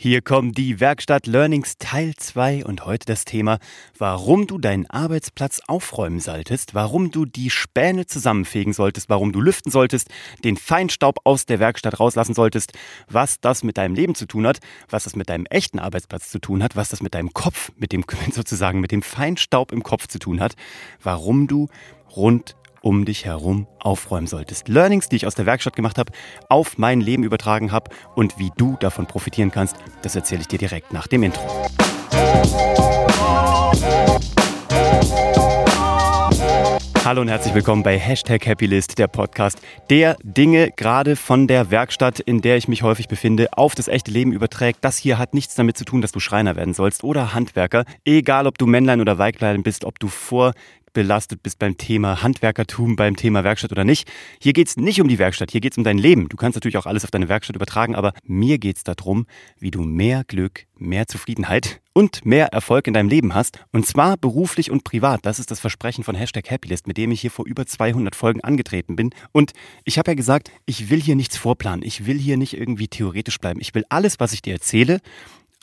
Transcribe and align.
Hier 0.00 0.22
kommen 0.22 0.52
die 0.52 0.78
Werkstatt 0.78 1.26
Learnings 1.26 1.74
Teil 1.76 2.14
2 2.14 2.64
und 2.64 2.86
heute 2.86 3.04
das 3.04 3.24
Thema, 3.24 3.58
warum 3.98 4.46
du 4.46 4.56
deinen 4.58 4.86
Arbeitsplatz 4.86 5.60
aufräumen 5.66 6.20
solltest, 6.20 6.72
warum 6.72 7.10
du 7.10 7.24
die 7.24 7.50
Späne 7.50 8.06
zusammenfegen 8.06 8.72
solltest, 8.72 9.10
warum 9.10 9.32
du 9.32 9.40
lüften 9.40 9.72
solltest, 9.72 10.06
den 10.44 10.56
Feinstaub 10.56 11.18
aus 11.24 11.46
der 11.46 11.58
Werkstatt 11.58 11.98
rauslassen 11.98 12.32
solltest, 12.32 12.74
was 13.08 13.40
das 13.40 13.64
mit 13.64 13.76
deinem 13.76 13.96
Leben 13.96 14.14
zu 14.14 14.26
tun 14.26 14.46
hat, 14.46 14.60
was 14.88 15.02
das 15.02 15.16
mit 15.16 15.28
deinem 15.28 15.46
echten 15.46 15.80
Arbeitsplatz 15.80 16.30
zu 16.30 16.38
tun 16.38 16.62
hat, 16.62 16.76
was 16.76 16.90
das 16.90 17.02
mit 17.02 17.14
deinem 17.14 17.32
Kopf, 17.32 17.72
mit 17.74 17.90
dem 17.90 18.04
sozusagen 18.30 18.78
mit 18.78 18.92
dem 18.92 19.02
Feinstaub 19.02 19.72
im 19.72 19.82
Kopf 19.82 20.06
zu 20.06 20.20
tun 20.20 20.38
hat, 20.38 20.54
warum 21.02 21.48
du 21.48 21.66
rund 22.14 22.54
um 22.80 23.04
dich 23.04 23.24
herum 23.24 23.66
aufräumen 23.80 24.26
solltest. 24.26 24.68
Learnings, 24.68 25.08
die 25.08 25.16
ich 25.16 25.26
aus 25.26 25.34
der 25.34 25.46
Werkstatt 25.46 25.76
gemacht 25.76 25.98
habe, 25.98 26.12
auf 26.48 26.78
mein 26.78 27.00
Leben 27.00 27.24
übertragen 27.24 27.72
habe 27.72 27.90
und 28.14 28.38
wie 28.38 28.50
du 28.56 28.76
davon 28.80 29.06
profitieren 29.06 29.50
kannst, 29.50 29.76
das 30.02 30.16
erzähle 30.16 30.42
ich 30.42 30.48
dir 30.48 30.58
direkt 30.58 30.92
nach 30.92 31.06
dem 31.06 31.22
Intro. 31.22 31.42
Hallo 37.08 37.22
und 37.22 37.28
herzlich 37.28 37.54
willkommen 37.54 37.82
bei 37.82 37.98
Hashtag 37.98 38.46
Happylist, 38.46 38.98
der 38.98 39.06
Podcast, 39.06 39.62
der 39.88 40.18
Dinge 40.22 40.72
gerade 40.76 41.16
von 41.16 41.46
der 41.46 41.70
Werkstatt, 41.70 42.20
in 42.20 42.42
der 42.42 42.58
ich 42.58 42.68
mich 42.68 42.82
häufig 42.82 43.08
befinde, 43.08 43.48
auf 43.56 43.74
das 43.74 43.88
echte 43.88 44.10
Leben 44.10 44.30
überträgt. 44.30 44.80
Das 44.82 44.98
hier 44.98 45.16
hat 45.16 45.32
nichts 45.32 45.54
damit 45.54 45.78
zu 45.78 45.86
tun, 45.86 46.02
dass 46.02 46.12
du 46.12 46.20
Schreiner 46.20 46.54
werden 46.54 46.74
sollst 46.74 47.04
oder 47.04 47.32
Handwerker. 47.32 47.86
Egal, 48.04 48.46
ob 48.46 48.58
du 48.58 48.66
Männlein 48.66 49.00
oder 49.00 49.16
Weiblein 49.16 49.62
bist, 49.62 49.86
ob 49.86 49.98
du 49.98 50.08
vor 50.08 50.52
belastet 50.92 51.42
bist 51.42 51.58
beim 51.58 51.76
Thema 51.76 52.22
Handwerkertum, 52.22 52.96
beim 52.96 53.16
Thema 53.16 53.44
Werkstatt 53.44 53.72
oder 53.72 53.84
nicht. 53.84 54.10
Hier 54.40 54.52
geht 54.52 54.68
es 54.68 54.76
nicht 54.76 55.00
um 55.00 55.08
die 55.08 55.18
Werkstatt, 55.18 55.50
hier 55.50 55.60
geht 55.60 55.72
es 55.72 55.78
um 55.78 55.84
dein 55.84 55.98
Leben. 55.98 56.28
Du 56.28 56.36
kannst 56.36 56.56
natürlich 56.56 56.76
auch 56.78 56.86
alles 56.86 57.04
auf 57.04 57.10
deine 57.10 57.28
Werkstatt 57.28 57.56
übertragen, 57.56 57.94
aber 57.94 58.12
mir 58.24 58.58
geht 58.58 58.76
es 58.76 58.84
darum, 58.84 59.26
wie 59.58 59.70
du 59.70 59.82
mehr 59.82 60.24
Glück, 60.24 60.66
mehr 60.76 61.06
Zufriedenheit 61.06 61.80
und 61.92 62.24
mehr 62.24 62.52
Erfolg 62.52 62.86
in 62.86 62.94
deinem 62.94 63.08
Leben 63.08 63.34
hast. 63.34 63.58
Und 63.72 63.86
zwar 63.86 64.16
beruflich 64.16 64.70
und 64.70 64.84
privat. 64.84 65.26
Das 65.26 65.40
ist 65.40 65.50
das 65.50 65.58
Versprechen 65.58 66.04
von 66.04 66.14
Hashtag 66.14 66.48
Happylist, 66.50 66.86
mit 66.86 66.96
dem 66.96 67.10
ich 67.10 67.20
hier 67.20 67.30
vor 67.32 67.44
über 67.46 67.66
200 67.66 68.14
Folgen 68.14 68.40
angetreten 68.42 68.94
bin. 68.94 69.10
Und 69.32 69.52
ich 69.84 69.98
habe 69.98 70.12
ja 70.12 70.14
gesagt, 70.14 70.52
ich 70.64 70.90
will 70.90 71.00
hier 71.00 71.16
nichts 71.16 71.36
vorplanen. 71.36 71.84
Ich 71.84 72.06
will 72.06 72.18
hier 72.18 72.36
nicht 72.36 72.56
irgendwie 72.56 72.86
theoretisch 72.86 73.38
bleiben. 73.38 73.60
Ich 73.60 73.74
will 73.74 73.84
alles, 73.88 74.20
was 74.20 74.32
ich 74.32 74.42
dir 74.42 74.54
erzähle, 74.54 75.00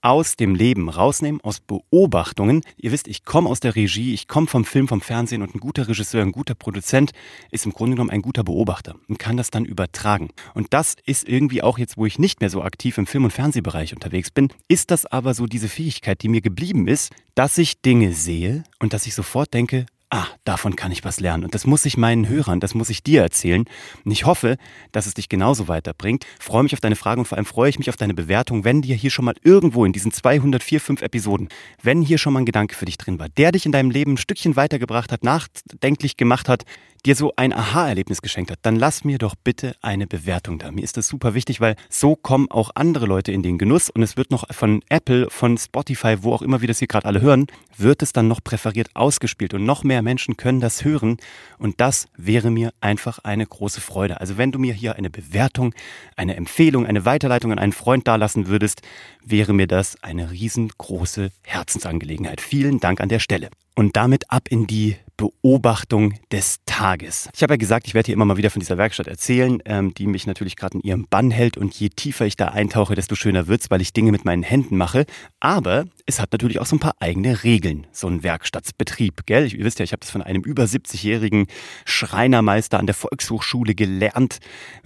aus 0.05 0.35
dem 0.35 0.53
Leben 0.53 0.87
rausnehmen, 0.87 1.41
aus 1.41 1.59
Beobachtungen. 1.59 2.61
Ihr 2.77 2.91
wisst, 2.91 3.07
ich 3.07 3.25
komme 3.25 3.49
aus 3.49 3.59
der 3.59 3.75
Regie, 3.75 4.13
ich 4.13 4.27
komme 4.27 4.45
vom 4.45 4.63
Film, 4.63 4.87
vom 4.87 5.01
Fernsehen 5.01 5.41
und 5.41 5.55
ein 5.55 5.59
guter 5.59 5.87
Regisseur, 5.87 6.21
ein 6.21 6.31
guter 6.31 6.53
Produzent 6.53 7.11
ist 7.49 7.65
im 7.65 7.71
Grunde 7.71 7.95
genommen 7.95 8.11
ein 8.11 8.21
guter 8.21 8.43
Beobachter 8.43 8.95
und 9.07 9.17
kann 9.17 9.35
das 9.35 9.49
dann 9.49 9.65
übertragen. 9.65 10.29
Und 10.53 10.75
das 10.75 10.95
ist 11.07 11.27
irgendwie 11.27 11.63
auch 11.63 11.79
jetzt, 11.79 11.97
wo 11.97 12.05
ich 12.05 12.19
nicht 12.19 12.39
mehr 12.39 12.51
so 12.51 12.61
aktiv 12.61 12.99
im 12.99 13.07
Film- 13.07 13.23
und 13.23 13.33
Fernsehbereich 13.33 13.95
unterwegs 13.95 14.29
bin, 14.29 14.49
ist 14.67 14.91
das 14.91 15.07
aber 15.07 15.33
so 15.33 15.47
diese 15.47 15.69
Fähigkeit, 15.69 16.21
die 16.21 16.29
mir 16.29 16.41
geblieben 16.41 16.87
ist, 16.87 17.11
dass 17.33 17.57
ich 17.57 17.81
Dinge 17.81 18.13
sehe 18.13 18.63
und 18.79 18.93
dass 18.93 19.07
ich 19.07 19.15
sofort 19.15 19.55
denke, 19.55 19.87
ah, 20.15 20.27
davon 20.45 20.75
kann 20.75 20.91
ich 20.91 21.03
was 21.03 21.19
lernen. 21.19 21.43
Und 21.43 21.53
das 21.53 21.67
muss 21.67 21.85
ich 21.85 21.97
meinen 21.97 22.27
Hörern, 22.27 22.59
das 22.59 22.73
muss 22.73 22.89
ich 22.89 23.03
dir 23.03 23.21
erzählen. 23.21 23.65
Und 24.05 24.11
ich 24.11 24.25
hoffe, 24.25 24.57
dass 24.91 25.07
es 25.07 25.13
dich 25.13 25.27
genauso 25.27 25.67
weiterbringt. 25.67 26.25
Freue 26.39 26.63
mich 26.63 26.73
auf 26.73 26.79
deine 26.79 26.95
Fragen 26.95 27.19
und 27.21 27.25
vor 27.25 27.37
allem 27.37 27.45
freue 27.45 27.69
ich 27.69 27.79
mich 27.79 27.89
auf 27.89 27.97
deine 27.97 28.13
Bewertung, 28.13 28.63
wenn 28.63 28.81
dir 28.81 28.95
hier 28.95 29.11
schon 29.11 29.25
mal 29.25 29.35
irgendwo 29.43 29.83
in 29.83 29.91
diesen 29.91 30.11
204, 30.11 30.79
5 30.79 31.01
Episoden, 31.01 31.49
wenn 31.83 32.01
hier 32.01 32.17
schon 32.17 32.33
mal 32.33 32.39
ein 32.39 32.45
Gedanke 32.45 32.75
für 32.75 32.85
dich 32.85 32.97
drin 32.97 33.19
war, 33.19 33.27
der 33.29 33.51
dich 33.51 33.65
in 33.65 33.73
deinem 33.73 33.91
Leben 33.91 34.13
ein 34.13 34.17
Stückchen 34.17 34.55
weitergebracht 34.55 35.11
hat, 35.11 35.23
nachdenklich 35.23 36.15
gemacht 36.15 36.47
hat, 36.47 36.63
dir 37.05 37.15
so 37.15 37.33
ein 37.35 37.53
Aha-Erlebnis 37.53 38.21
geschenkt 38.21 38.51
hat, 38.51 38.59
dann 38.63 38.75
lass 38.75 39.03
mir 39.03 39.17
doch 39.17 39.35
bitte 39.35 39.75
eine 39.81 40.07
Bewertung 40.07 40.57
da. 40.57 40.71
Mir 40.71 40.83
ist 40.83 40.97
das 40.97 41.07
super 41.07 41.33
wichtig, 41.33 41.61
weil 41.61 41.75
so 41.89 42.15
kommen 42.15 42.49
auch 42.49 42.71
andere 42.73 43.05
Leute 43.05 43.31
in 43.31 43.43
den 43.43 43.57
Genuss 43.57 43.89
und 43.89 44.01
es 44.01 44.17
wird 44.17 44.31
noch 44.31 44.45
von 44.51 44.81
Apple, 44.89 45.29
von 45.29 45.57
Spotify, 45.57 46.17
wo 46.21 46.33
auch 46.33 46.41
immer 46.41 46.61
wir 46.61 46.67
das 46.67 46.79
hier 46.79 46.87
gerade 46.87 47.05
alle 47.05 47.21
hören, 47.21 47.47
wird 47.77 48.01
es 48.01 48.11
dann 48.11 48.27
noch 48.27 48.43
präferiert 48.43 48.89
ausgespielt 48.95 49.53
und 49.53 49.65
noch 49.65 49.83
mehr 49.83 50.01
Menschen 50.01 50.35
können 50.35 50.59
das 50.59 50.83
hören 50.83 51.17
und 51.59 51.79
das 51.79 52.07
wäre 52.17 52.49
mir 52.49 52.73
einfach 52.81 53.19
eine 53.19 53.45
große 53.45 53.81
Freude. 53.81 54.19
Also 54.19 54.37
wenn 54.37 54.51
du 54.51 54.59
mir 54.59 54.73
hier 54.73 54.95
eine 54.95 55.09
Bewertung, 55.09 55.73
eine 56.15 56.35
Empfehlung, 56.35 56.85
eine 56.85 57.05
Weiterleitung 57.05 57.51
an 57.51 57.59
einen 57.59 57.73
Freund 57.73 58.07
dalassen 58.07 58.47
würdest, 58.47 58.81
wäre 59.23 59.53
mir 59.53 59.67
das 59.67 60.01
eine 60.01 60.31
riesengroße 60.31 61.31
Herzensangelegenheit. 61.43 62.41
Vielen 62.41 62.79
Dank 62.79 62.99
an 63.01 63.09
der 63.09 63.19
Stelle. 63.19 63.49
Und 63.75 63.97
damit 63.97 64.31
ab 64.31 64.47
in 64.49 64.67
die 64.67 64.95
Beobachtung 65.17 66.13
des 66.31 66.63
Tages. 66.75 67.29
Ich 67.33 67.41
habe 67.41 67.53
ja 67.53 67.57
gesagt, 67.57 67.87
ich 67.87 67.93
werde 67.93 68.07
hier 68.07 68.15
immer 68.15 68.25
mal 68.25 68.35
wieder 68.35 68.49
von 68.49 68.59
dieser 68.59 68.77
Werkstatt 68.77 69.07
erzählen, 69.07 69.59
ähm, 69.63 69.93
die 69.93 70.07
mich 70.07 70.27
natürlich 70.27 70.57
gerade 70.57 70.77
in 70.77 70.81
ihrem 70.81 71.07
Bann 71.09 71.31
hält 71.31 71.55
und 71.55 71.73
je 71.73 71.87
tiefer 71.87 72.25
ich 72.25 72.35
da 72.35 72.49
eintauche, 72.49 72.95
desto 72.95 73.15
schöner 73.15 73.47
wird's, 73.47 73.71
weil 73.71 73.79
ich 73.79 73.93
Dinge 73.93 74.11
mit 74.11 74.25
meinen 74.25 74.43
Händen 74.43 74.75
mache. 74.75 75.05
Aber 75.39 75.85
es 76.05 76.19
hat 76.19 76.33
natürlich 76.33 76.59
auch 76.59 76.65
so 76.65 76.75
ein 76.75 76.81
paar 76.81 76.95
eigene 76.99 77.45
Regeln, 77.45 77.87
so 77.93 78.07
ein 78.07 78.23
Werkstattsbetrieb, 78.23 79.25
gell? 79.25 79.53
Ihr 79.53 79.63
wisst 79.63 79.79
ja, 79.79 79.85
ich 79.85 79.93
habe 79.93 80.01
das 80.01 80.11
von 80.11 80.21
einem 80.21 80.43
über 80.43 80.65
70-jährigen 80.65 81.47
Schreinermeister 81.85 82.77
an 82.77 82.87
der 82.87 82.95
Volkshochschule 82.95 83.73
gelernt 83.73 84.39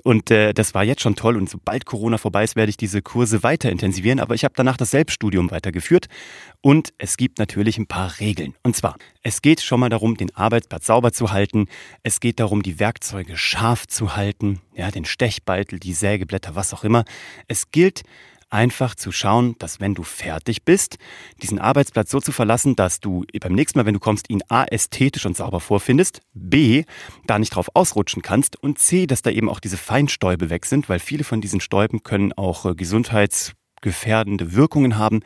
und 0.03 0.29
äh, 0.29 0.53
das 0.53 0.75
war 0.75 0.83
jetzt 0.83 1.01
schon 1.01 1.15
toll 1.15 1.37
und 1.37 1.49
sobald 1.49 1.87
Corona 1.87 2.19
vorbei 2.19 2.43
ist, 2.43 2.55
werde 2.55 2.69
ich 2.69 2.77
diese 2.77 3.01
Kurse 3.01 3.41
weiter 3.41 3.71
intensivieren, 3.71 4.19
aber 4.19 4.35
ich 4.35 4.43
habe 4.43 4.53
danach 4.55 4.77
das 4.77 4.91
Selbststudium 4.91 5.49
weitergeführt 5.49 6.05
und 6.61 6.93
es 6.99 7.17
gibt 7.17 7.39
natürlich 7.39 7.79
ein 7.79 7.87
paar 7.87 8.19
Regeln. 8.19 8.53
Und 8.61 8.75
zwar, 8.75 8.95
es 9.29 9.43
geht 9.43 9.61
schon 9.61 9.79
mal 9.79 9.89
darum, 9.89 10.17
den 10.17 10.35
Arbeitsplatz 10.35 10.87
sauber 10.87 11.13
zu 11.13 11.31
halten. 11.31 11.67
Es 12.01 12.19
geht 12.19 12.39
darum, 12.39 12.63
die 12.63 12.79
Werkzeuge 12.79 13.37
scharf 13.37 13.85
zu 13.85 14.15
halten. 14.15 14.59
Ja, 14.73 14.89
den 14.89 15.05
Stechbeitel, 15.05 15.77
die 15.77 15.93
Sägeblätter, 15.93 16.55
was 16.55 16.73
auch 16.73 16.83
immer. 16.83 17.05
Es 17.47 17.69
gilt 17.69 18.01
einfach 18.49 18.95
zu 18.95 19.11
schauen, 19.11 19.55
dass 19.59 19.79
wenn 19.79 19.93
du 19.93 20.01
fertig 20.01 20.65
bist, 20.65 20.97
diesen 21.43 21.59
Arbeitsplatz 21.59 22.09
so 22.09 22.19
zu 22.19 22.31
verlassen, 22.31 22.75
dass 22.75 23.01
du 23.01 23.23
beim 23.39 23.53
nächsten 23.53 23.77
Mal, 23.77 23.85
wenn 23.85 23.93
du 23.93 23.99
kommst, 23.99 24.31
ihn 24.31 24.41
A, 24.47 24.63
ästhetisch 24.63 25.27
und 25.27 25.37
sauber 25.37 25.59
vorfindest, 25.59 26.21
B, 26.33 26.85
da 27.27 27.37
nicht 27.37 27.53
drauf 27.53 27.69
ausrutschen 27.75 28.23
kannst 28.23 28.55
und 28.63 28.79
C, 28.79 29.05
dass 29.05 29.21
da 29.21 29.29
eben 29.29 29.47
auch 29.47 29.59
diese 29.59 29.77
Feinstäube 29.77 30.49
weg 30.49 30.65
sind, 30.65 30.89
weil 30.89 30.97
viele 30.97 31.23
von 31.23 31.39
diesen 31.39 31.59
Stäuben 31.59 32.01
können 32.01 32.33
auch 32.33 32.65
äh, 32.65 32.73
gesundheitsgefährdende 32.73 34.53
Wirkungen 34.53 34.97
haben 34.97 35.19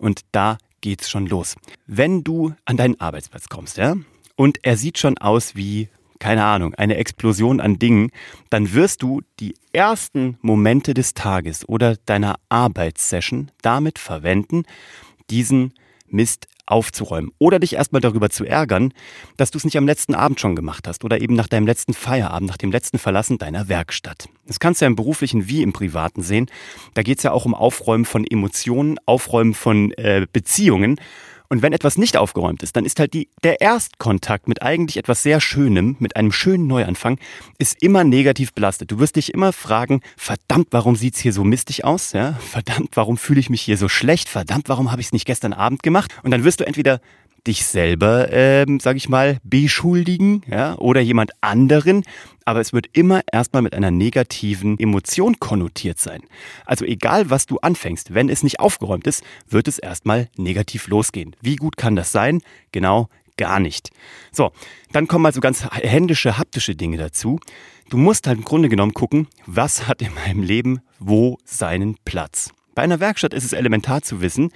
und 0.00 0.22
da 0.32 0.58
geht's 0.84 1.08
schon 1.08 1.26
los. 1.26 1.56
Wenn 1.86 2.24
du 2.24 2.52
an 2.66 2.76
deinen 2.76 3.00
Arbeitsplatz 3.00 3.48
kommst, 3.48 3.78
ja, 3.78 3.96
und 4.36 4.58
er 4.62 4.76
sieht 4.76 4.98
schon 4.98 5.16
aus 5.16 5.56
wie, 5.56 5.88
keine 6.18 6.44
Ahnung, 6.44 6.74
eine 6.74 6.98
Explosion 6.98 7.58
an 7.58 7.78
Dingen, 7.78 8.10
dann 8.50 8.74
wirst 8.74 9.02
du 9.02 9.22
die 9.40 9.54
ersten 9.72 10.36
Momente 10.42 10.92
des 10.92 11.14
Tages 11.14 11.66
oder 11.66 11.96
deiner 12.04 12.34
Arbeitssession 12.50 13.50
damit 13.62 13.98
verwenden, 13.98 14.64
diesen 15.30 15.72
Mist 16.08 16.46
aufzuräumen 16.66 17.30
oder 17.38 17.58
dich 17.58 17.74
erstmal 17.74 18.00
darüber 18.00 18.30
zu 18.30 18.44
ärgern, 18.44 18.92
dass 19.36 19.50
du 19.50 19.58
es 19.58 19.64
nicht 19.64 19.76
am 19.76 19.86
letzten 19.86 20.14
Abend 20.14 20.40
schon 20.40 20.56
gemacht 20.56 20.88
hast 20.88 21.04
oder 21.04 21.20
eben 21.20 21.34
nach 21.34 21.48
deinem 21.48 21.66
letzten 21.66 21.92
Feierabend, 21.92 22.48
nach 22.48 22.56
dem 22.56 22.72
letzten 22.72 22.98
Verlassen 22.98 23.38
deiner 23.38 23.68
Werkstatt. 23.68 24.28
Das 24.46 24.60
kannst 24.60 24.80
du 24.80 24.84
ja 24.84 24.88
im 24.88 24.96
beruflichen 24.96 25.48
wie 25.48 25.62
im 25.62 25.72
privaten 25.72 26.22
sehen. 26.22 26.50
Da 26.94 27.02
geht 27.02 27.18
es 27.18 27.24
ja 27.24 27.32
auch 27.32 27.44
um 27.44 27.54
Aufräumen 27.54 28.04
von 28.04 28.24
Emotionen, 28.26 28.98
Aufräumen 29.06 29.54
von 29.54 29.92
äh, 29.92 30.26
Beziehungen. 30.32 30.98
Und 31.48 31.62
wenn 31.62 31.72
etwas 31.72 31.98
nicht 31.98 32.16
aufgeräumt 32.16 32.62
ist, 32.62 32.76
dann 32.76 32.84
ist 32.84 32.98
halt 32.98 33.12
die, 33.12 33.28
der 33.42 33.60
Erstkontakt 33.60 34.48
mit 34.48 34.62
eigentlich 34.62 34.96
etwas 34.96 35.22
sehr 35.22 35.40
Schönem, 35.40 35.96
mit 35.98 36.16
einem 36.16 36.32
schönen 36.32 36.66
Neuanfang, 36.66 37.18
ist 37.58 37.82
immer 37.82 38.02
negativ 38.02 38.52
belastet. 38.54 38.90
Du 38.90 38.98
wirst 38.98 39.16
dich 39.16 39.34
immer 39.34 39.52
fragen, 39.52 40.00
verdammt, 40.16 40.68
warum 40.70 40.96
sieht's 40.96 41.20
hier 41.20 41.32
so 41.32 41.44
mistig 41.44 41.84
aus? 41.84 42.12
Ja? 42.12 42.34
Verdammt, 42.34 42.90
warum 42.94 43.16
fühle 43.16 43.40
ich 43.40 43.50
mich 43.50 43.62
hier 43.62 43.76
so 43.76 43.88
schlecht? 43.88 44.28
Verdammt, 44.28 44.68
warum 44.68 44.90
habe 44.90 45.00
ich 45.00 45.08
es 45.08 45.12
nicht 45.12 45.26
gestern 45.26 45.52
Abend 45.52 45.82
gemacht? 45.82 46.12
Und 46.22 46.30
dann 46.30 46.44
wirst 46.44 46.60
du 46.60 46.66
entweder 46.66 47.00
dich 47.46 47.64
selber, 47.64 48.32
ähm, 48.32 48.80
sag 48.80 48.96
ich 48.96 49.08
mal, 49.08 49.38
beschuldigen, 49.44 50.42
ja, 50.48 50.76
oder 50.78 51.00
jemand 51.00 51.32
anderen. 51.40 52.04
Aber 52.44 52.60
es 52.60 52.72
wird 52.72 52.88
immer 52.92 53.22
erstmal 53.32 53.62
mit 53.62 53.74
einer 53.74 53.90
negativen 53.90 54.78
Emotion 54.78 55.38
konnotiert 55.38 55.98
sein. 55.98 56.22
Also 56.66 56.84
egal, 56.84 57.30
was 57.30 57.46
du 57.46 57.58
anfängst, 57.58 58.14
wenn 58.14 58.28
es 58.28 58.42
nicht 58.42 58.60
aufgeräumt 58.60 59.06
ist, 59.06 59.22
wird 59.48 59.68
es 59.68 59.78
erstmal 59.78 60.28
negativ 60.36 60.88
losgehen. 60.88 61.34
Wie 61.40 61.56
gut 61.56 61.76
kann 61.76 61.96
das 61.96 62.12
sein? 62.12 62.42
Genau, 62.72 63.08
gar 63.36 63.60
nicht. 63.60 63.90
So, 64.30 64.52
dann 64.92 65.08
kommen 65.08 65.26
also 65.26 65.40
ganz 65.40 65.64
händische, 65.70 66.38
haptische 66.38 66.76
Dinge 66.76 66.98
dazu. 66.98 67.40
Du 67.90 67.96
musst 67.96 68.26
halt 68.26 68.38
im 68.38 68.44
Grunde 68.44 68.68
genommen 68.68 68.94
gucken, 68.94 69.28
was 69.46 69.86
hat 69.86 70.02
in 70.02 70.14
meinem 70.14 70.42
Leben 70.42 70.80
wo 70.98 71.38
seinen 71.44 71.96
Platz. 72.04 72.53
Bei 72.74 72.82
einer 72.82 73.00
Werkstatt 73.00 73.34
ist 73.34 73.44
es 73.44 73.52
elementar 73.52 74.02
zu 74.02 74.20
wissen, 74.20 74.50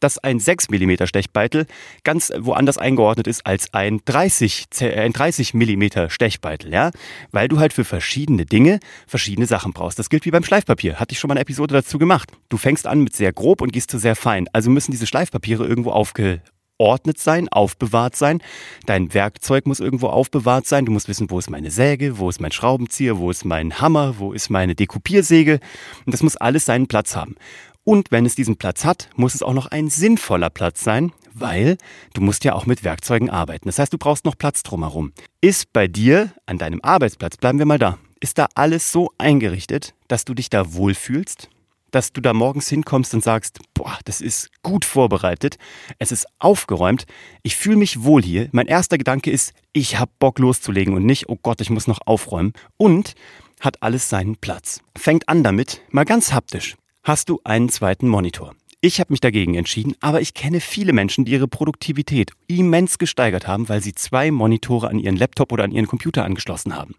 dass 0.00 0.18
ein 0.18 0.38
6 0.38 0.70
mm 0.70 1.06
Stechbeitel 1.06 1.66
ganz 2.04 2.32
woanders 2.36 2.78
eingeordnet 2.78 3.26
ist 3.26 3.46
als 3.46 3.72
ein 3.74 4.00
30, 4.04 4.66
ein 4.80 5.12
30 5.12 5.54
mm 5.54 6.08
Stechbeitel, 6.08 6.72
ja? 6.72 6.90
Weil 7.32 7.48
du 7.48 7.58
halt 7.58 7.72
für 7.72 7.84
verschiedene 7.84 8.46
Dinge 8.46 8.80
verschiedene 9.06 9.46
Sachen 9.46 9.72
brauchst. 9.72 9.98
Das 9.98 10.10
gilt 10.10 10.24
wie 10.24 10.30
beim 10.30 10.44
Schleifpapier. 10.44 11.00
Hatte 11.00 11.12
ich 11.12 11.18
schon 11.18 11.28
mal 11.28 11.34
eine 11.34 11.40
Episode 11.40 11.74
dazu 11.74 11.98
gemacht. 11.98 12.30
Du 12.48 12.56
fängst 12.56 12.86
an 12.86 13.00
mit 13.00 13.16
sehr 13.16 13.32
grob 13.32 13.60
und 13.60 13.72
gehst 13.72 13.90
zu 13.90 13.98
sehr 13.98 14.16
fein. 14.16 14.48
Also 14.52 14.70
müssen 14.70 14.92
diese 14.92 15.06
Schleifpapiere 15.06 15.66
irgendwo 15.66 15.90
aufge 15.90 16.40
geordnet 16.84 17.18
sein, 17.18 17.48
aufbewahrt 17.48 18.14
sein. 18.14 18.42
Dein 18.84 19.14
Werkzeug 19.14 19.66
muss 19.66 19.80
irgendwo 19.80 20.08
aufbewahrt 20.08 20.66
sein. 20.66 20.84
Du 20.84 20.92
musst 20.92 21.08
wissen, 21.08 21.30
wo 21.30 21.38
ist 21.38 21.48
meine 21.48 21.70
Säge, 21.70 22.18
wo 22.18 22.28
ist 22.28 22.42
mein 22.42 22.52
Schraubenzieher, 22.52 23.16
wo 23.18 23.30
ist 23.30 23.46
mein 23.46 23.80
Hammer, 23.80 24.16
wo 24.18 24.34
ist 24.34 24.50
meine 24.50 24.74
Dekupiersäge. 24.74 25.60
Und 26.04 26.12
das 26.12 26.22
muss 26.22 26.36
alles 26.36 26.66
seinen 26.66 26.86
Platz 26.86 27.16
haben. 27.16 27.36
Und 27.84 28.10
wenn 28.10 28.26
es 28.26 28.34
diesen 28.34 28.56
Platz 28.56 28.84
hat, 28.84 29.08
muss 29.16 29.34
es 29.34 29.42
auch 29.42 29.54
noch 29.54 29.66
ein 29.66 29.88
sinnvoller 29.88 30.50
Platz 30.50 30.84
sein, 30.84 31.12
weil 31.32 31.78
du 32.12 32.20
musst 32.20 32.44
ja 32.44 32.54
auch 32.54 32.66
mit 32.66 32.84
Werkzeugen 32.84 33.30
arbeiten. 33.30 33.66
Das 33.66 33.78
heißt, 33.78 33.92
du 33.92 33.98
brauchst 33.98 34.26
noch 34.26 34.36
Platz 34.36 34.62
drumherum. 34.62 35.12
Ist 35.40 35.72
bei 35.72 35.88
dir 35.88 36.32
an 36.44 36.58
deinem 36.58 36.80
Arbeitsplatz, 36.82 37.38
bleiben 37.38 37.58
wir 37.58 37.66
mal 37.66 37.78
da, 37.78 37.98
ist 38.20 38.36
da 38.36 38.48
alles 38.54 38.92
so 38.92 39.10
eingerichtet, 39.16 39.94
dass 40.08 40.26
du 40.26 40.34
dich 40.34 40.50
da 40.50 40.74
wohlfühlst? 40.74 41.48
Dass 41.94 42.12
du 42.12 42.20
da 42.20 42.32
morgens 42.32 42.68
hinkommst 42.68 43.14
und 43.14 43.22
sagst, 43.22 43.60
boah, 43.72 43.96
das 44.04 44.20
ist 44.20 44.50
gut 44.64 44.84
vorbereitet, 44.84 45.58
es 46.00 46.10
ist 46.10 46.26
aufgeräumt, 46.40 47.06
ich 47.44 47.54
fühle 47.54 47.76
mich 47.76 48.02
wohl 48.02 48.20
hier. 48.20 48.48
Mein 48.50 48.66
erster 48.66 48.98
Gedanke 48.98 49.30
ist, 49.30 49.52
ich 49.72 49.96
habe 49.96 50.10
Bock 50.18 50.40
loszulegen 50.40 50.94
und 50.94 51.06
nicht, 51.06 51.28
oh 51.28 51.38
Gott, 51.40 51.60
ich 51.60 51.70
muss 51.70 51.86
noch 51.86 52.00
aufräumen. 52.04 52.52
Und 52.76 53.14
hat 53.60 53.80
alles 53.84 54.08
seinen 54.08 54.34
Platz. 54.34 54.80
Fängt 54.96 55.28
an 55.28 55.44
damit, 55.44 55.82
mal 55.90 56.04
ganz 56.04 56.32
haptisch. 56.32 56.74
Hast 57.04 57.28
du 57.28 57.40
einen 57.44 57.68
zweiten 57.68 58.08
Monitor? 58.08 58.56
Ich 58.80 58.98
habe 58.98 59.12
mich 59.12 59.20
dagegen 59.20 59.54
entschieden, 59.54 59.94
aber 60.00 60.20
ich 60.20 60.34
kenne 60.34 60.60
viele 60.60 60.92
Menschen, 60.92 61.24
die 61.24 61.30
ihre 61.30 61.46
Produktivität 61.46 62.32
immens 62.48 62.98
gesteigert 62.98 63.46
haben, 63.46 63.68
weil 63.68 63.84
sie 63.84 63.94
zwei 63.94 64.32
Monitore 64.32 64.88
an 64.88 64.98
ihren 64.98 65.16
Laptop 65.16 65.52
oder 65.52 65.62
an 65.62 65.70
ihren 65.70 65.86
Computer 65.86 66.24
angeschlossen 66.24 66.74
haben 66.74 66.96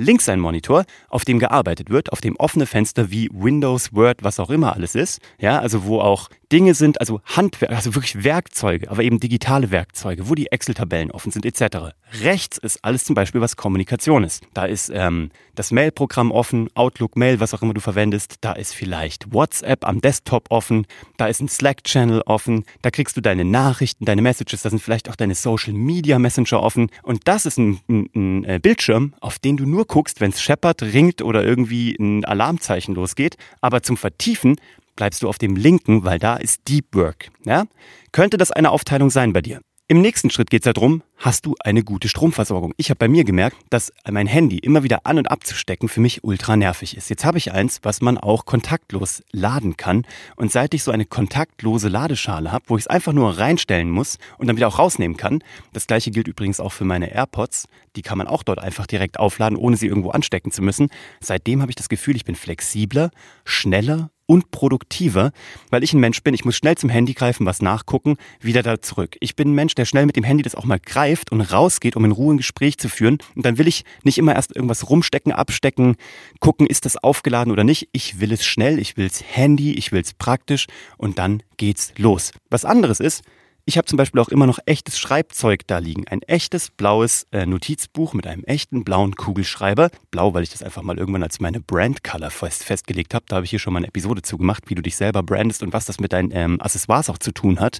links 0.00 0.28
ein 0.28 0.40
Monitor, 0.40 0.84
auf 1.08 1.24
dem 1.24 1.38
gearbeitet 1.38 1.90
wird, 1.90 2.12
auf 2.12 2.20
dem 2.20 2.36
offene 2.36 2.66
Fenster 2.66 3.10
wie 3.10 3.28
Windows, 3.32 3.92
Word, 3.92 4.22
was 4.22 4.40
auch 4.40 4.50
immer 4.50 4.74
alles 4.74 4.94
ist. 4.94 5.20
Ja, 5.38 5.58
also 5.58 5.84
wo 5.84 6.00
auch 6.00 6.28
Dinge 6.52 6.74
sind, 6.74 7.00
also 7.00 7.20
Handwerk, 7.24 7.72
also 7.72 7.94
wirklich 7.94 8.24
Werkzeuge, 8.24 8.90
aber 8.90 9.02
eben 9.02 9.20
digitale 9.20 9.70
Werkzeuge, 9.70 10.28
wo 10.28 10.34
die 10.34 10.50
Excel-Tabellen 10.50 11.10
offen 11.10 11.30
sind, 11.32 11.46
etc. 11.46 11.94
Rechts 12.22 12.58
ist 12.58 12.84
alles 12.84 13.04
zum 13.04 13.14
Beispiel, 13.14 13.40
was 13.40 13.56
Kommunikation 13.56 14.24
ist. 14.24 14.42
Da 14.54 14.64
ist 14.64 14.90
ähm, 14.92 15.30
das 15.54 15.70
Mail-Programm 15.70 16.32
offen, 16.32 16.68
Outlook 16.74 17.16
Mail, 17.16 17.38
was 17.38 17.54
auch 17.54 17.62
immer 17.62 17.74
du 17.74 17.80
verwendest. 17.80 18.36
Da 18.40 18.52
ist 18.52 18.74
vielleicht 18.74 19.32
WhatsApp 19.32 19.86
am 19.86 20.00
Desktop 20.00 20.46
offen. 20.50 20.86
Da 21.18 21.26
ist 21.26 21.40
ein 21.40 21.48
Slack-Channel 21.48 22.22
offen. 22.26 22.64
Da 22.82 22.90
kriegst 22.90 23.16
du 23.16 23.20
deine 23.20 23.44
Nachrichten, 23.44 24.04
deine 24.04 24.22
Messages. 24.22 24.62
Da 24.62 24.70
sind 24.70 24.82
vielleicht 24.82 25.08
auch 25.08 25.16
deine 25.16 25.34
Social-Media-Messenger 25.34 26.60
offen. 26.60 26.90
Und 27.02 27.28
das 27.28 27.46
ist 27.46 27.58
ein, 27.58 27.80
ein, 27.88 28.08
ein 28.14 28.44
äh, 28.44 28.58
Bildschirm, 28.60 29.14
auf 29.20 29.38
den 29.38 29.56
du 29.56 29.66
nur 29.66 29.84
guckst, 29.86 30.20
wenn 30.20 30.30
es 30.30 30.42
scheppert, 30.42 30.82
ringt 30.82 31.22
oder 31.22 31.44
irgendwie 31.44 31.96
ein 32.00 32.24
Alarmzeichen 32.24 32.94
losgeht. 32.94 33.36
Aber 33.60 33.82
zum 33.82 33.96
Vertiefen 33.96 34.56
bleibst 34.96 35.22
du 35.22 35.28
auf 35.28 35.38
dem 35.38 35.56
linken, 35.56 36.04
weil 36.04 36.18
da 36.18 36.36
ist 36.36 36.68
Deep 36.68 36.94
Work. 36.94 37.30
Ja? 37.44 37.64
Könnte 38.12 38.36
das 38.36 38.50
eine 38.50 38.70
Aufteilung 38.70 39.10
sein 39.10 39.32
bei 39.32 39.42
dir? 39.42 39.60
Im 39.90 40.02
nächsten 40.02 40.30
Schritt 40.30 40.50
geht 40.50 40.64
es 40.64 40.72
darum, 40.72 41.02
hast 41.16 41.46
du 41.46 41.56
eine 41.58 41.82
gute 41.82 42.06
Stromversorgung? 42.06 42.74
Ich 42.76 42.90
habe 42.90 42.98
bei 42.98 43.08
mir 43.08 43.24
gemerkt, 43.24 43.56
dass 43.70 43.92
mein 44.08 44.28
Handy 44.28 44.56
immer 44.56 44.84
wieder 44.84 45.00
an 45.02 45.18
und 45.18 45.28
abzustecken 45.28 45.88
für 45.88 46.00
mich 46.00 46.22
ultra 46.22 46.56
nervig 46.56 46.96
ist. 46.96 47.10
Jetzt 47.10 47.24
habe 47.24 47.38
ich 47.38 47.50
eins, 47.50 47.80
was 47.82 48.00
man 48.00 48.16
auch 48.16 48.44
kontaktlos 48.44 49.24
laden 49.32 49.76
kann. 49.76 50.06
Und 50.36 50.52
seit 50.52 50.74
ich 50.74 50.84
so 50.84 50.92
eine 50.92 51.06
kontaktlose 51.06 51.88
Ladeschale 51.88 52.52
habe, 52.52 52.66
wo 52.68 52.76
ich 52.76 52.84
es 52.84 52.86
einfach 52.86 53.12
nur 53.12 53.36
reinstellen 53.36 53.90
muss 53.90 54.18
und 54.38 54.46
dann 54.46 54.54
wieder 54.54 54.68
auch 54.68 54.78
rausnehmen 54.78 55.16
kann, 55.16 55.42
das 55.72 55.88
gleiche 55.88 56.12
gilt 56.12 56.28
übrigens 56.28 56.60
auch 56.60 56.70
für 56.70 56.84
meine 56.84 57.12
AirPods, 57.12 57.66
die 57.96 58.02
kann 58.02 58.16
man 58.16 58.28
auch 58.28 58.44
dort 58.44 58.60
einfach 58.60 58.86
direkt 58.86 59.18
aufladen, 59.18 59.58
ohne 59.58 59.76
sie 59.76 59.88
irgendwo 59.88 60.10
anstecken 60.10 60.52
zu 60.52 60.62
müssen. 60.62 60.88
Seitdem 61.18 61.62
habe 61.62 61.72
ich 61.72 61.76
das 61.76 61.88
Gefühl, 61.88 62.14
ich 62.14 62.24
bin 62.24 62.36
flexibler, 62.36 63.10
schneller 63.44 64.12
und 64.30 64.52
produktiver, 64.52 65.32
weil 65.70 65.82
ich 65.82 65.92
ein 65.92 65.98
Mensch 65.98 66.22
bin, 66.22 66.34
ich 66.34 66.44
muss 66.44 66.54
schnell 66.54 66.76
zum 66.76 66.88
Handy 66.88 67.14
greifen, 67.14 67.46
was 67.46 67.62
nachgucken, 67.62 68.16
wieder 68.40 68.62
da 68.62 68.80
zurück. 68.80 69.16
Ich 69.18 69.34
bin 69.34 69.50
ein 69.50 69.54
Mensch, 69.56 69.74
der 69.74 69.86
schnell 69.86 70.06
mit 70.06 70.14
dem 70.14 70.22
Handy 70.22 70.44
das 70.44 70.54
auch 70.54 70.66
mal 70.66 70.78
greift 70.78 71.32
und 71.32 71.40
rausgeht, 71.40 71.96
um 71.96 72.04
in 72.04 72.12
Ruhe 72.12 72.34
ein 72.34 72.36
Gespräch 72.36 72.78
zu 72.78 72.88
führen. 72.88 73.18
Und 73.34 73.44
dann 73.44 73.58
will 73.58 73.66
ich 73.66 73.84
nicht 74.04 74.18
immer 74.18 74.36
erst 74.36 74.54
irgendwas 74.54 74.88
rumstecken, 74.88 75.32
abstecken, 75.32 75.96
gucken, 76.38 76.68
ist 76.68 76.84
das 76.84 76.96
aufgeladen 76.96 77.52
oder 77.52 77.64
nicht. 77.64 77.88
Ich 77.90 78.20
will 78.20 78.32
es 78.32 78.44
schnell, 78.44 78.78
ich 78.78 78.96
will 78.96 79.06
es 79.06 79.20
Handy, 79.20 79.72
ich 79.72 79.90
will 79.90 80.00
es 80.00 80.14
praktisch 80.14 80.68
und 80.96 81.18
dann 81.18 81.42
geht's 81.56 81.92
los. 81.96 82.30
Was 82.50 82.64
anderes 82.64 83.00
ist, 83.00 83.24
ich 83.70 83.78
habe 83.78 83.86
zum 83.86 83.98
Beispiel 83.98 84.20
auch 84.20 84.30
immer 84.30 84.48
noch 84.48 84.58
echtes 84.66 84.98
Schreibzeug 84.98 85.64
da 85.68 85.78
liegen. 85.78 86.08
Ein 86.08 86.22
echtes 86.22 86.70
blaues 86.70 87.28
äh, 87.30 87.46
Notizbuch 87.46 88.14
mit 88.14 88.26
einem 88.26 88.42
echten 88.42 88.82
blauen 88.82 89.14
Kugelschreiber. 89.14 89.90
Blau, 90.10 90.34
weil 90.34 90.42
ich 90.42 90.50
das 90.50 90.64
einfach 90.64 90.82
mal 90.82 90.98
irgendwann 90.98 91.22
als 91.22 91.38
meine 91.38 91.60
Brand-Color 91.60 92.30
fest, 92.32 92.64
festgelegt 92.64 93.14
habe. 93.14 93.26
Da 93.28 93.36
habe 93.36 93.44
ich 93.44 93.50
hier 93.50 93.60
schon 93.60 93.72
mal 93.72 93.78
eine 93.78 93.86
Episode 93.86 94.22
zugemacht, 94.22 94.64
wie 94.70 94.74
du 94.74 94.82
dich 94.82 94.96
selber 94.96 95.22
brandest 95.22 95.62
und 95.62 95.72
was 95.72 95.84
das 95.84 96.00
mit 96.00 96.12
deinen 96.12 96.32
ähm, 96.32 96.60
Accessoires 96.60 97.08
auch 97.10 97.18
zu 97.18 97.30
tun 97.30 97.60
hat. 97.60 97.78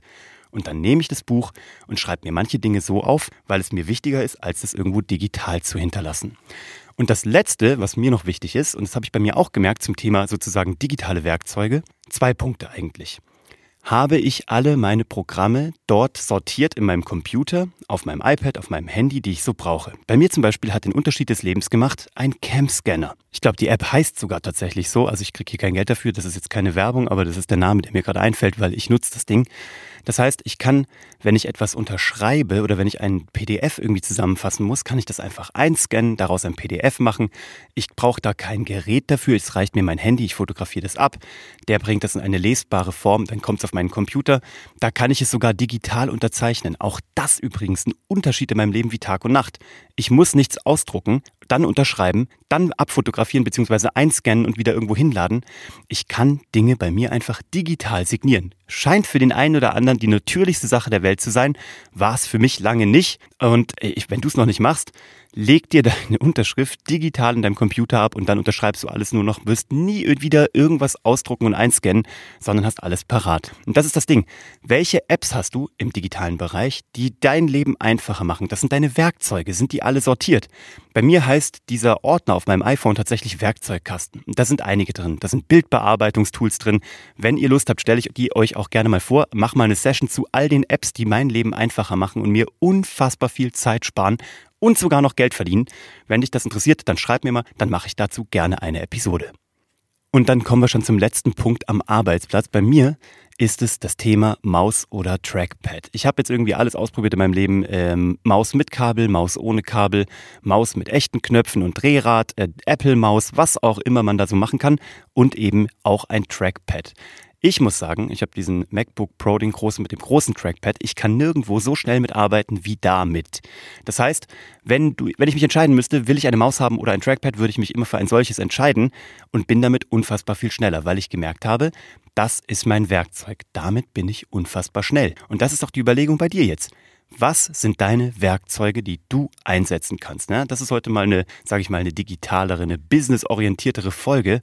Und 0.52 0.68
dann 0.68 0.80
nehme 0.80 1.00
ich 1.00 1.08
das 1.08 1.24
Buch 1.24 1.50
und 1.88 1.98
schreibe 1.98 2.24
mir 2.24 2.32
manche 2.32 2.60
Dinge 2.60 2.82
so 2.82 3.02
auf, 3.02 3.28
weil 3.48 3.60
es 3.60 3.72
mir 3.72 3.88
wichtiger 3.88 4.22
ist, 4.22 4.36
als 4.44 4.62
es 4.62 4.74
irgendwo 4.74 5.00
digital 5.00 5.60
zu 5.60 5.76
hinterlassen. 5.76 6.36
Und 6.94 7.10
das 7.10 7.24
Letzte, 7.24 7.80
was 7.80 7.96
mir 7.96 8.12
noch 8.12 8.26
wichtig 8.26 8.54
ist, 8.54 8.76
und 8.76 8.84
das 8.84 8.94
habe 8.94 9.06
ich 9.06 9.10
bei 9.10 9.18
mir 9.18 9.36
auch 9.36 9.50
gemerkt 9.50 9.82
zum 9.82 9.96
Thema 9.96 10.28
sozusagen 10.28 10.78
digitale 10.78 11.24
Werkzeuge, 11.24 11.82
zwei 12.08 12.32
Punkte 12.32 12.70
eigentlich 12.70 13.18
habe 13.82 14.18
ich 14.18 14.48
alle 14.48 14.76
meine 14.76 15.04
Programme 15.04 15.72
dort 15.86 16.16
sortiert 16.16 16.74
in 16.74 16.84
meinem 16.84 17.04
Computer, 17.04 17.68
auf 17.88 18.04
meinem 18.04 18.22
iPad, 18.24 18.58
auf 18.58 18.70
meinem 18.70 18.88
Handy, 18.88 19.20
die 19.20 19.32
ich 19.32 19.42
so 19.42 19.54
brauche. 19.54 19.92
Bei 20.06 20.16
mir 20.16 20.30
zum 20.30 20.42
Beispiel 20.42 20.72
hat 20.72 20.84
den 20.84 20.92
Unterschied 20.92 21.30
des 21.30 21.42
Lebens 21.42 21.70
gemacht 21.70 22.08
ein 22.14 22.40
Cam-Scanner. 22.40 23.14
Ich 23.32 23.40
glaube, 23.40 23.56
die 23.56 23.68
App 23.68 23.92
heißt 23.92 24.18
sogar 24.18 24.42
tatsächlich 24.42 24.90
so. 24.90 25.06
Also 25.06 25.22
ich 25.22 25.32
kriege 25.32 25.50
hier 25.50 25.58
kein 25.58 25.74
Geld 25.74 25.90
dafür, 25.90 26.12
das 26.12 26.24
ist 26.24 26.34
jetzt 26.34 26.50
keine 26.50 26.74
Werbung, 26.74 27.08
aber 27.08 27.24
das 27.24 27.36
ist 27.36 27.50
der 27.50 27.56
Name, 27.56 27.82
der 27.82 27.92
mir 27.92 28.02
gerade 28.02 28.20
einfällt, 28.20 28.60
weil 28.60 28.74
ich 28.74 28.90
nutze 28.90 29.12
das 29.14 29.24
Ding. 29.24 29.46
Das 30.04 30.18
heißt, 30.18 30.40
ich 30.44 30.58
kann, 30.58 30.86
wenn 31.22 31.36
ich 31.36 31.46
etwas 31.46 31.74
unterschreibe 31.74 32.62
oder 32.62 32.78
wenn 32.78 32.86
ich 32.86 33.00
ein 33.00 33.26
PDF 33.32 33.78
irgendwie 33.78 34.00
zusammenfassen 34.00 34.64
muss, 34.64 34.84
kann 34.84 34.98
ich 34.98 35.04
das 35.04 35.20
einfach 35.20 35.50
einscannen, 35.52 36.16
daraus 36.16 36.44
ein 36.44 36.54
PDF 36.54 36.98
machen. 36.98 37.30
Ich 37.74 37.88
brauche 37.88 38.20
da 38.20 38.32
kein 38.34 38.64
Gerät 38.64 39.10
dafür, 39.10 39.36
es 39.36 39.54
reicht 39.56 39.76
mir 39.76 39.82
mein 39.82 39.98
Handy, 39.98 40.24
ich 40.24 40.34
fotografiere 40.34 40.82
das 40.82 40.96
ab, 40.96 41.16
der 41.68 41.78
bringt 41.78 42.04
das 42.04 42.14
in 42.14 42.20
eine 42.20 42.38
lesbare 42.38 42.92
Form, 42.92 43.26
dann 43.26 43.42
kommt 43.42 43.62
es 43.62 43.69
auf 43.70 43.74
meinen 43.74 43.90
Computer. 43.90 44.40
Da 44.80 44.90
kann 44.90 45.10
ich 45.10 45.22
es 45.22 45.30
sogar 45.30 45.54
digital 45.54 46.10
unterzeichnen. 46.10 46.76
Auch 46.78 47.00
das 47.14 47.38
übrigens 47.38 47.86
ein 47.86 47.94
Unterschied 48.08 48.50
in 48.50 48.56
meinem 48.56 48.72
Leben 48.72 48.92
wie 48.92 48.98
Tag 48.98 49.24
und 49.24 49.32
Nacht. 49.32 49.58
Ich 49.96 50.10
muss 50.10 50.34
nichts 50.34 50.58
ausdrucken, 50.66 51.22
dann 51.50 51.64
unterschreiben, 51.64 52.28
dann 52.48 52.72
abfotografieren 52.72 53.44
bzw. 53.44 53.88
einscannen 53.94 54.46
und 54.46 54.58
wieder 54.58 54.72
irgendwo 54.72 54.96
hinladen. 54.96 55.42
Ich 55.88 56.08
kann 56.08 56.40
Dinge 56.54 56.76
bei 56.76 56.90
mir 56.90 57.12
einfach 57.12 57.42
digital 57.54 58.06
signieren. 58.06 58.54
Scheint 58.66 59.06
für 59.06 59.18
den 59.18 59.32
einen 59.32 59.56
oder 59.56 59.74
anderen 59.74 59.98
die 59.98 60.06
natürlichste 60.06 60.68
Sache 60.68 60.90
der 60.90 61.02
Welt 61.02 61.20
zu 61.20 61.30
sein, 61.30 61.56
war 61.92 62.14
es 62.14 62.26
für 62.26 62.38
mich 62.38 62.60
lange 62.60 62.86
nicht. 62.86 63.20
Und 63.40 63.72
ich, 63.80 64.10
wenn 64.10 64.20
du 64.20 64.28
es 64.28 64.36
noch 64.36 64.46
nicht 64.46 64.60
machst, 64.60 64.92
leg 65.32 65.68
dir 65.70 65.82
deine 66.08 66.18
Unterschrift 66.18 66.88
digital 66.88 67.34
in 67.34 67.42
deinem 67.42 67.54
Computer 67.54 68.00
ab 68.00 68.14
und 68.14 68.28
dann 68.28 68.38
unterschreibst 68.38 68.82
du 68.82 68.88
alles 68.88 69.12
nur 69.12 69.24
noch, 69.24 69.44
wirst 69.46 69.72
nie 69.72 70.06
wieder 70.20 70.54
irgendwas 70.54 71.04
ausdrucken 71.04 71.46
und 71.46 71.54
einscannen, 71.54 72.04
sondern 72.38 72.64
hast 72.64 72.82
alles 72.82 73.04
parat. 73.04 73.52
Und 73.66 73.76
das 73.76 73.86
ist 73.86 73.96
das 73.96 74.06
Ding. 74.06 74.26
Welche 74.62 75.08
Apps 75.08 75.34
hast 75.34 75.54
du 75.54 75.68
im 75.78 75.92
digitalen 75.92 76.38
Bereich, 76.38 76.80
die 76.96 77.18
dein 77.18 77.48
Leben 77.48 77.76
einfacher 77.78 78.24
machen? 78.24 78.48
Das 78.48 78.60
sind 78.60 78.72
deine 78.72 78.96
Werkzeuge. 78.96 79.54
Sind 79.54 79.72
die 79.72 79.82
alle 79.82 80.00
sortiert? 80.00 80.48
Bei 80.92 81.02
mir 81.02 81.26
heißt 81.40 81.70
dieser 81.70 82.04
Ordner 82.04 82.34
auf 82.34 82.46
meinem 82.46 82.60
iPhone 82.60 82.94
tatsächlich 82.94 83.40
Werkzeugkasten. 83.40 84.22
Da 84.26 84.44
sind 84.44 84.60
einige 84.60 84.92
drin. 84.92 85.16
Da 85.20 85.28
sind 85.28 85.48
Bildbearbeitungstools 85.48 86.58
drin. 86.58 86.80
Wenn 87.16 87.38
ihr 87.38 87.48
Lust 87.48 87.70
habt, 87.70 87.80
stelle 87.80 87.98
ich 87.98 88.10
die 88.14 88.36
euch 88.36 88.56
auch 88.56 88.68
gerne 88.68 88.90
mal 88.90 89.00
vor. 89.00 89.26
Mach 89.32 89.54
mal 89.54 89.64
eine 89.64 89.74
Session 89.74 90.10
zu 90.10 90.26
all 90.32 90.50
den 90.50 90.68
Apps, 90.68 90.92
die 90.92 91.06
mein 91.06 91.30
Leben 91.30 91.54
einfacher 91.54 91.96
machen 91.96 92.20
und 92.20 92.30
mir 92.30 92.44
unfassbar 92.58 93.30
viel 93.30 93.52
Zeit 93.52 93.86
sparen 93.86 94.18
und 94.58 94.76
sogar 94.76 95.00
noch 95.00 95.16
Geld 95.16 95.32
verdienen. 95.32 95.64
Wenn 96.06 96.20
dich 96.20 96.30
das 96.30 96.44
interessiert, 96.44 96.82
dann 96.84 96.98
schreib 96.98 97.24
mir 97.24 97.32
mal, 97.32 97.44
dann 97.56 97.70
mache 97.70 97.86
ich 97.86 97.96
dazu 97.96 98.26
gerne 98.30 98.60
eine 98.60 98.82
Episode. 98.82 99.32
Und 100.12 100.28
dann 100.28 100.42
kommen 100.42 100.60
wir 100.60 100.68
schon 100.68 100.82
zum 100.82 100.98
letzten 100.98 101.34
Punkt 101.34 101.68
am 101.68 101.82
Arbeitsplatz. 101.86 102.48
Bei 102.48 102.60
mir 102.60 102.96
ist 103.38 103.62
es 103.62 103.78
das 103.78 103.96
Thema 103.96 104.36
Maus 104.42 104.86
oder 104.90 105.22
Trackpad. 105.22 105.88
Ich 105.92 106.04
habe 106.04 106.16
jetzt 106.18 106.30
irgendwie 106.30 106.54
alles 106.54 106.74
ausprobiert 106.74 107.14
in 107.14 107.18
meinem 107.18 107.32
Leben. 107.32 107.64
Ähm, 107.68 108.18
Maus 108.24 108.52
mit 108.54 108.72
Kabel, 108.72 109.06
Maus 109.06 109.38
ohne 109.38 109.62
Kabel, 109.62 110.06
Maus 110.42 110.74
mit 110.74 110.88
echten 110.88 111.22
Knöpfen 111.22 111.62
und 111.62 111.80
Drehrad, 111.80 112.32
äh, 112.36 112.48
Apple-Maus, 112.66 113.36
was 113.36 113.62
auch 113.62 113.78
immer 113.78 114.02
man 114.02 114.18
da 114.18 114.26
so 114.26 114.34
machen 114.34 114.58
kann 114.58 114.80
und 115.14 115.36
eben 115.36 115.68
auch 115.84 116.04
ein 116.06 116.24
Trackpad. 116.24 116.92
Ich 117.42 117.58
muss 117.58 117.78
sagen, 117.78 118.10
ich 118.10 118.20
habe 118.20 118.32
diesen 118.36 118.66
MacBook 118.68 119.16
Pro, 119.16 119.38
den 119.38 119.52
großen 119.52 119.80
mit 119.80 119.92
dem 119.92 119.98
großen 119.98 120.34
Trackpad. 120.34 120.76
Ich 120.80 120.94
kann 120.94 121.16
nirgendwo 121.16 121.58
so 121.58 121.74
schnell 121.74 121.98
mitarbeiten 121.98 122.66
wie 122.66 122.76
damit. 122.78 123.40
Das 123.86 123.98
heißt, 123.98 124.26
wenn 124.62 124.94
du, 124.94 125.08
wenn 125.16 125.26
ich 125.26 125.32
mich 125.32 125.42
entscheiden 125.42 125.74
müsste, 125.74 126.06
will 126.06 126.18
ich 126.18 126.26
eine 126.26 126.36
Maus 126.36 126.60
haben 126.60 126.78
oder 126.78 126.92
ein 126.92 127.00
Trackpad, 127.00 127.38
würde 127.38 127.48
ich 127.48 127.56
mich 127.56 127.74
immer 127.74 127.86
für 127.86 127.96
ein 127.96 128.08
solches 128.08 128.38
entscheiden 128.38 128.90
und 129.32 129.46
bin 129.46 129.62
damit 129.62 129.90
unfassbar 129.90 130.36
viel 130.36 130.50
schneller, 130.50 130.84
weil 130.84 130.98
ich 130.98 131.08
gemerkt 131.08 131.46
habe, 131.46 131.70
das 132.14 132.42
ist 132.46 132.66
mein 132.66 132.90
Werkzeug. 132.90 133.44
Damit 133.54 133.94
bin 133.94 134.08
ich 134.08 134.30
unfassbar 134.30 134.82
schnell. 134.82 135.14
Und 135.28 135.40
das 135.40 135.54
ist 135.54 135.64
auch 135.64 135.70
die 135.70 135.80
Überlegung 135.80 136.18
bei 136.18 136.28
dir 136.28 136.44
jetzt. 136.44 136.70
Was 137.16 137.46
sind 137.46 137.80
deine 137.80 138.12
Werkzeuge, 138.20 138.82
die 138.82 139.00
du 139.08 139.30
einsetzen 139.44 139.98
kannst? 139.98 140.28
Ne? 140.28 140.44
Das 140.46 140.60
ist 140.60 140.70
heute 140.70 140.90
mal 140.90 141.04
eine, 141.04 141.24
sage 141.44 141.62
ich 141.62 141.70
mal, 141.70 141.78
eine 141.78 141.92
digitalere, 141.92 142.62
eine 142.62 142.78
businessorientiertere 142.78 143.90
Folge. 143.90 144.40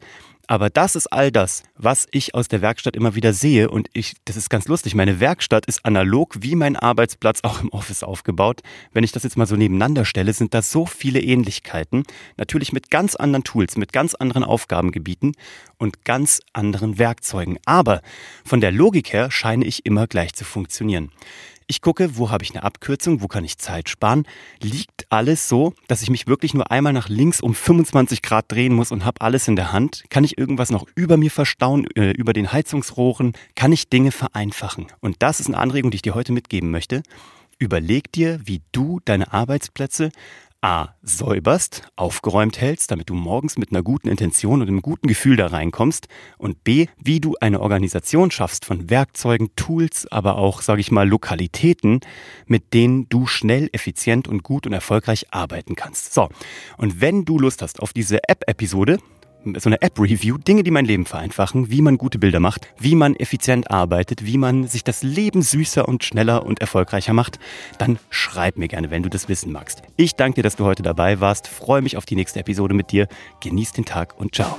Aber 0.48 0.70
das 0.70 0.96
ist 0.96 1.08
all 1.08 1.32
das, 1.32 1.64
was 1.76 2.08
ich 2.12 2.34
aus 2.34 2.48
der 2.48 2.62
Werkstatt 2.62 2.96
immer 2.96 3.16
wieder 3.16 3.34
sehe. 3.34 3.70
Und 3.70 3.90
ich, 3.92 4.16
das 4.24 4.38
ist 4.38 4.50
ganz 4.50 4.68
lustig. 4.70 4.96
Meine 4.96 5.20
Werkstatt 5.20 5.66
ist 5.66 5.86
analog 5.86 6.38
wie 6.40 6.56
mein 6.56 6.78
Arbeitsplatz 6.78 7.42
auch 7.44 7.62
im 7.62 7.70
Office 7.70 8.02
aufgebaut. 8.02 8.62
Wenn 8.94 9.04
ich 9.04 9.12
das 9.12 9.24
jetzt 9.24 9.38
mal 9.38 9.46
so 9.46 9.58
nebeneinander 9.58 10.06
stelle, 10.06 10.32
sind 10.32 10.54
da 10.54 10.62
so 10.62 10.86
viele 10.86 11.22
Ähnlichkeiten. 11.22 12.04
Natürlich 12.38 12.72
mit 12.72 12.90
ganz 12.90 13.16
anderen 13.16 13.44
Tools, 13.44 13.76
mit 13.76 13.92
ganz 13.92 14.16
anderen 14.16 14.46
Aufgabengebieten 14.46 15.34
und 15.78 16.06
ganz 16.06 16.42
anderen 16.54 16.98
Werkzeugen. 16.98 17.58
Aber 17.66 18.02
von 18.46 18.62
der 18.62 18.72
Logik 18.72 19.12
her 19.12 19.30
scheine 19.30 19.66
ich 19.66 19.86
immer 19.86 20.08
gleich 20.08 20.34
zu 20.34 20.46
funktionieren. 20.46 21.12
Ich 21.70 21.82
gucke, 21.82 22.16
wo 22.16 22.32
habe 22.32 22.46
ich 22.46 22.52
eine 22.52 22.64
Abkürzung, 22.64 23.22
wo 23.22 23.28
kann 23.28 23.44
ich 23.44 23.58
Zeit 23.58 23.90
sparen. 23.90 24.26
Liegt 24.62 25.06
alles 25.10 25.50
so, 25.50 25.74
dass 25.90 26.02
ich 26.02 26.10
mich 26.10 26.26
wirklich 26.26 26.54
nur 26.54 26.72
einmal 26.72 26.94
nach 26.94 27.10
links 27.10 27.42
um 27.42 27.54
25 27.54 28.22
Grad 28.22 28.50
drehen 28.50 28.74
muss 28.74 28.94
und 28.94 29.04
habe 29.04 29.20
alles 29.20 29.50
in 29.50 29.58
der 29.58 29.74
Hand? 29.74 30.06
Kann 30.10 30.24
ich 30.24 30.38
irgendwas 30.38 30.72
noch 30.72 30.86
über 30.96 31.18
mir 31.18 31.30
verstauen, 31.30 31.86
äh, 31.98 32.12
über 32.12 32.32
den 32.32 32.54
Heizungsrohren? 32.54 33.34
Kann 33.56 33.74
ich 33.74 33.90
Dinge 33.90 34.14
vereinfachen? 34.14 34.88
Und 35.02 35.18
das 35.20 35.42
ist 35.42 35.48
eine 35.48 35.58
Anregung, 35.58 35.92
die 35.92 35.96
ich 35.96 36.02
dir 36.02 36.16
heute 36.16 36.32
mitgeben 36.32 36.72
möchte. 36.72 37.04
Überleg 37.60 38.14
dir, 38.14 38.40
wie 38.46 38.62
du 38.72 39.02
deine 39.04 39.34
Arbeitsplätze 39.34 40.12
A. 40.62 40.90
säuberst, 41.04 41.84
aufgeräumt 41.96 42.60
hältst, 42.60 42.92
damit 42.92 43.10
du 43.10 43.14
morgens 43.14 43.58
mit 43.58 43.72
einer 43.72 43.84
guten 43.84 44.08
Intention 44.08 44.62
und 44.62 44.68
einem 44.68 44.82
guten 44.82 45.08
Gefühl 45.08 45.36
da 45.36 45.48
reinkommst. 45.48 46.08
Und 46.38 46.64
B. 46.64 46.88
wie 47.02 47.20
du 47.20 47.36
eine 47.40 47.62
Organisation 47.62 48.32
schaffst 48.32 48.66
von 48.66 48.90
Werkzeugen, 48.90 49.56
Tools, 49.56 50.08
aber 50.12 50.38
auch, 50.38 50.62
sage 50.62 50.82
ich 50.82 50.92
mal, 50.92 51.08
Lokalitäten, 51.08 52.02
mit 52.48 52.74
denen 52.74 53.08
du 53.10 53.28
schnell, 53.28 53.70
effizient 53.72 54.28
und 54.28 54.44
gut 54.44 54.66
und 54.66 54.74
erfolgreich 54.74 55.28
arbeiten 55.32 55.76
kannst. 55.76 56.14
So, 56.14 56.30
und 56.78 57.02
wenn 57.02 57.24
du 57.24 57.38
Lust 57.38 57.62
hast 57.62 57.80
auf 57.80 57.94
diese 57.94 58.28
App-Episode, 58.28 58.98
so 59.56 59.70
eine 59.70 59.82
App-Review, 59.82 60.38
Dinge, 60.38 60.64
die 60.64 60.72
mein 60.72 60.86
Leben 60.86 61.06
vereinfachen, 61.06 61.70
wie 61.70 61.82
man 61.82 61.98
gute 61.98 62.20
Bilder 62.20 62.40
macht, 62.40 62.68
wie 62.80 62.96
man 62.96 63.16
effizient 63.16 63.72
arbeitet, 63.72 64.26
wie 64.26 64.38
man 64.38 64.68
sich 64.68 64.84
das 64.84 65.04
Leben 65.04 65.42
süßer 65.42 65.88
und 65.88 66.04
schneller 66.04 66.46
und 66.46 66.60
erfolgreicher 66.60 67.14
macht, 67.14 67.40
dann 67.78 68.00
schreib 68.10 68.58
mir 68.58 68.68
gerne, 68.68 68.92
wenn 68.92 69.04
du 69.04 69.10
das 69.10 69.30
wissen 69.30 69.52
magst. 69.52 69.84
Ich 69.96 70.16
danke 70.16 70.36
dir, 70.36 70.44
dass 70.44 70.56
du 70.56 70.66
heute 70.66 70.84
dabei 70.84 71.20
warst, 71.20 71.48
freue 71.48 71.82
mich 71.82 71.98
auf 71.98 72.06
die 72.06 72.16
nächste 72.16 72.40
Episode 72.40 72.74
mit 72.74 72.92
dir, 72.92 73.08
genieß 73.42 73.74
den 73.74 73.86
Tag 73.86 74.20
und 74.20 74.36
ciao. 74.36 74.58